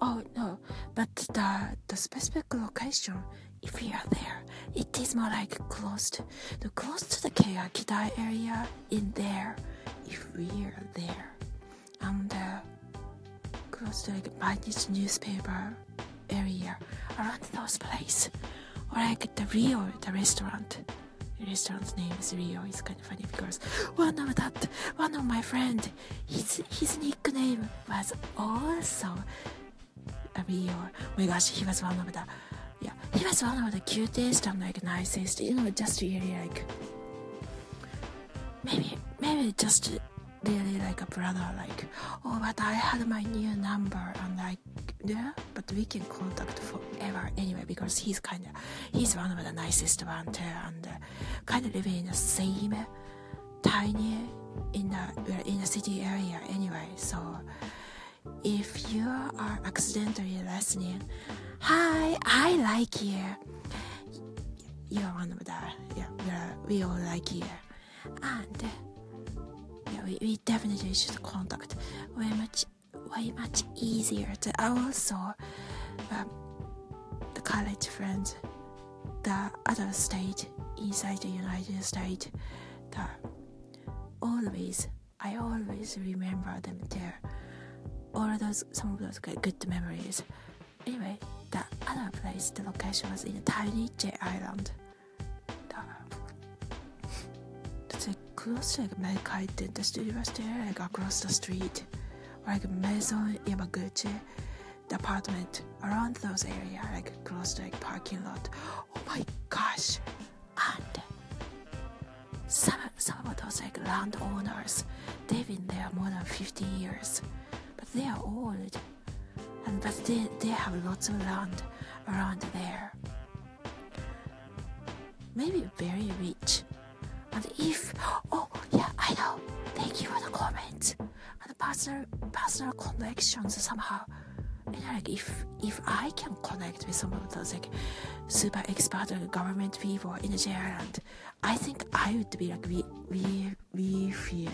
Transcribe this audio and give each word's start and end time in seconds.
Oh 0.00 0.22
no, 0.36 0.58
but 0.94 1.14
the 1.32 1.76
the 1.88 1.96
specific 1.96 2.52
location, 2.52 3.14
if 3.62 3.80
we 3.80 3.92
are 3.92 4.08
there, 4.10 4.42
it 4.74 4.98
is 5.00 5.14
more 5.14 5.30
like 5.30 5.56
close 5.68 6.10
to 6.10 6.22
the 6.60 6.68
close 6.70 7.02
to 7.02 7.22
the 7.22 7.30
Keiakita 7.30 8.10
area 8.18 8.66
in 8.90 9.12
there. 9.14 9.56
If 10.06 10.26
we 10.36 10.46
are 10.64 10.82
there, 10.94 11.30
and 12.02 12.32
uh, 12.32 12.60
close 13.70 14.02
to 14.02 14.12
like 14.12 14.28
Mainichi 14.38 14.90
newspaper 14.90 15.74
area 16.30 16.76
around 17.18 17.40
those 17.54 17.78
places, 17.78 18.30
or 18.92 18.98
like 18.98 19.34
the 19.34 19.46
Rio, 19.54 19.86
the 20.02 20.12
restaurant. 20.12 20.78
The 21.40 21.46
restaurant's 21.46 21.94
name 21.98 22.12
is 22.18 22.34
Rio. 22.34 22.62
It's 22.66 22.80
kind 22.80 22.98
of 22.98 23.06
funny 23.06 23.24
because 23.30 23.58
one 23.96 24.18
of 24.18 24.34
that 24.36 24.68
one 24.96 25.14
of 25.14 25.24
my 25.24 25.42
friend, 25.42 25.86
his 26.26 26.62
his 26.70 26.96
nickname 26.98 27.68
was 27.88 28.12
also 28.38 29.08
a 30.38 30.44
Rio. 30.48 30.72
Oh 30.72 30.90
my 31.16 31.26
gosh, 31.26 31.50
he 31.50 31.64
was 31.64 31.82
one 31.82 31.98
of 31.98 32.12
the 32.12 32.22
yeah, 32.80 32.92
he 33.14 33.24
was 33.24 33.42
one 33.42 33.64
of 33.64 33.72
the 33.72 33.80
cutest 33.80 34.46
and 34.46 34.60
like 34.60 34.82
nicest. 34.82 35.40
You 35.40 35.54
know, 35.54 35.70
just 35.70 36.00
really 36.00 36.36
like 36.42 36.64
maybe 38.64 38.98
maybe 39.20 39.52
just 39.56 39.98
really 40.44 40.78
like 40.78 41.02
a 41.02 41.06
brother. 41.06 41.46
Like 41.56 41.86
oh, 42.24 42.38
but 42.40 42.60
I 42.60 42.72
had 42.72 43.06
my 43.08 43.22
new 43.22 43.54
number 43.56 44.12
and 44.22 44.36
like 44.36 44.58
yeah, 45.04 45.32
but 45.54 45.70
we 45.72 45.84
can 45.84 46.02
contact 46.02 46.58
forever 46.58 47.30
anyway 47.36 47.64
because 47.66 47.96
he's 47.98 48.20
kind 48.20 48.44
of 48.44 48.98
he's 48.98 49.16
one 49.16 49.30
of 49.36 49.44
the 49.44 49.52
nicest 49.52 50.04
one 50.04 50.26
too 50.32 50.42
and 50.66 50.86
uh, 50.86 50.90
kind 51.44 51.64
of 51.66 51.74
living 51.74 51.96
in 51.96 52.06
the 52.06 52.14
same 52.14 52.74
tiny 53.62 54.28
in 54.72 54.90
the 54.90 55.48
in 55.48 55.60
the 55.60 55.66
city 55.66 56.02
area 56.02 56.40
anyway. 56.50 56.88
So 56.96 57.16
if 58.44 58.92
you 58.92 59.06
are 59.06 59.58
accidentally 59.64 60.40
listening, 60.44 61.02
hi, 61.60 62.16
I 62.24 62.56
like 62.56 63.02
you. 63.02 63.18
You're 64.88 65.14
one 65.14 65.32
of 65.32 65.44
the 65.44 65.52
yeah, 65.96 66.52
we 66.68 66.82
all 66.82 66.98
like 67.04 67.32
you, 67.32 67.42
and 68.22 68.62
yeah, 69.92 70.04
we, 70.04 70.18
we 70.20 70.36
definitely 70.44 70.94
should 70.94 71.20
contact. 71.22 71.76
Way 72.16 72.28
much 72.30 72.64
way 73.16 73.32
much 73.36 73.62
easier 73.76 74.32
to 74.40 74.52
also 74.62 75.14
um, 76.10 76.30
the 77.34 77.40
college 77.40 77.88
friends, 77.88 78.36
the 79.22 79.50
other 79.66 79.92
state 79.92 80.48
inside 80.78 81.18
the 81.18 81.28
United 81.28 81.82
States, 81.82 82.28
the 82.90 83.04
always 84.22 84.88
I 85.20 85.36
always 85.36 85.98
remember 86.00 86.60
them 86.62 86.78
there 86.90 87.20
all 88.16 88.30
of 88.30 88.38
those 88.40 88.64
some 88.72 88.94
of 88.94 88.98
those 88.98 89.18
good 89.18 89.68
memories. 89.68 90.22
Anyway, 90.86 91.18
the 91.50 91.62
other 91.86 92.10
place, 92.22 92.50
the 92.50 92.62
location 92.62 93.10
was 93.10 93.24
in 93.24 93.36
a 93.36 93.40
tiny 93.42 93.90
J 93.98 94.12
Island. 94.20 94.72
That's 97.88 98.08
like 98.08 98.16
close 98.34 98.74
to 98.76 98.82
like 98.82 98.98
Meikai 99.00 99.54
Dentist 99.56 99.96
University, 99.98 100.42
like 100.66 100.80
across 100.80 101.20
the 101.20 101.28
street, 101.28 101.84
like 102.46 102.68
Maison 102.70 103.38
Yamaguchi, 103.44 104.10
the 104.88 104.94
apartment 104.96 105.62
around 105.84 106.16
those 106.16 106.44
area, 106.44 106.80
like 106.94 107.12
to 107.24 107.62
like 107.62 107.78
parking 107.80 108.24
lot. 108.24 108.48
Oh 108.96 109.00
my 109.06 109.24
gosh! 109.50 109.98
And 110.74 111.02
some 112.48 112.80
some 112.96 113.26
of 113.26 113.36
those 113.36 113.60
like 113.60 113.78
landowners, 113.86 114.84
they've 115.26 115.46
been 115.46 115.66
there 115.66 115.90
more 115.94 116.08
than 116.08 116.24
15 116.24 116.80
years 116.80 117.20
they 117.96 118.06
are 118.06 118.20
old, 118.22 118.78
and 119.64 119.80
but 119.80 119.96
they, 120.04 120.28
they 120.40 120.48
have 120.48 120.84
lots 120.84 121.08
of 121.08 121.18
land 121.22 121.62
around 122.08 122.40
there. 122.52 122.92
Maybe 125.34 125.64
very 125.78 126.10
rich. 126.20 126.62
And 127.32 127.46
if 127.58 127.94
oh 128.32 128.48
yeah, 128.70 128.90
I 128.98 129.14
know. 129.14 129.40
Thank 129.74 130.02
you 130.02 130.08
for 130.08 130.22
the 130.22 130.30
comment. 130.30 130.96
And 130.98 131.58
personal 131.58 132.04
personal 132.32 132.72
connections 132.72 133.56
somehow. 133.62 134.00
And 134.66 134.76
like 134.92 135.08
if 135.08 135.44
if 135.62 135.80
I 135.86 136.10
can 136.10 136.34
connect 136.42 136.86
with 136.86 136.94
some 136.94 137.12
of 137.14 137.32
those 137.32 137.54
like 137.54 137.68
super 138.28 138.62
expert 138.68 139.08
government 139.30 139.78
people 139.80 140.14
in 140.22 140.34
Ireland, 140.48 141.00
I 141.42 141.56
think 141.56 141.84
I 141.94 142.12
would 142.16 142.38
be 142.38 142.48
like 142.48 142.66
we 142.68 142.84
we 143.10 143.52
we 143.72 144.10
feel 144.10 144.52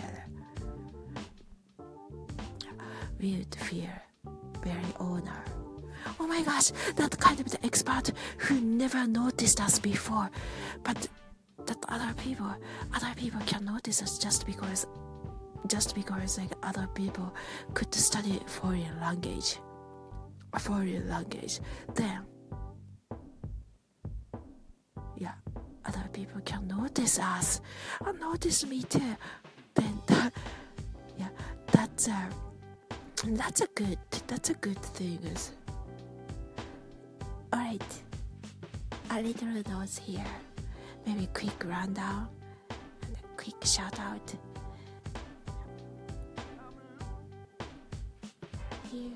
weird 3.23 3.55
fear, 3.55 4.01
very 4.61 4.93
honor. 4.99 5.43
Oh 6.19 6.27
my 6.27 6.43
gosh, 6.43 6.71
that 6.95 7.17
kind 7.19 7.39
of 7.39 7.49
the 7.49 7.65
expert 7.65 8.11
who 8.37 8.59
never 8.59 9.07
noticed 9.07 9.61
us 9.61 9.79
before, 9.79 10.29
but 10.83 11.07
that 11.65 11.77
other 11.87 12.13
people, 12.17 12.53
other 12.93 13.13
people 13.15 13.39
can 13.45 13.63
notice 13.63 14.01
us 14.01 14.19
just 14.19 14.45
because, 14.45 14.85
just 15.67 15.95
because 15.95 16.37
like 16.37 16.51
other 16.63 16.85
people 16.95 17.33
could 17.73 17.95
study 17.95 18.41
foreign 18.45 18.99
language, 18.99 19.57
foreign 20.59 21.07
language, 21.07 21.61
then, 21.95 22.25
yeah, 25.15 25.35
other 25.85 26.09
people 26.11 26.41
can 26.43 26.67
notice 26.67 27.19
us 27.19 27.61
and 28.05 28.19
notice 28.19 28.65
me 28.65 28.83
too. 28.83 29.15
Then 29.75 30.01
that, 30.07 30.33
yeah, 31.17 31.29
that's 31.71 32.09
a. 32.09 32.29
Uh, 33.23 33.27
that's 33.31 33.61
a 33.61 33.67
good 33.75 33.97
that's 34.27 34.49
a 34.49 34.53
good 34.55 34.79
thing 34.81 35.19
alright. 37.53 37.81
A 39.11 39.21
little 39.21 39.61
notes 39.71 39.97
here? 39.97 40.25
Maybe 41.05 41.27
quick 41.33 41.63
rundown 41.65 42.27
and 42.69 43.15
a 43.15 43.41
quick 43.41 43.63
shout 43.63 43.99
out. 43.99 44.33
Here 48.91 49.11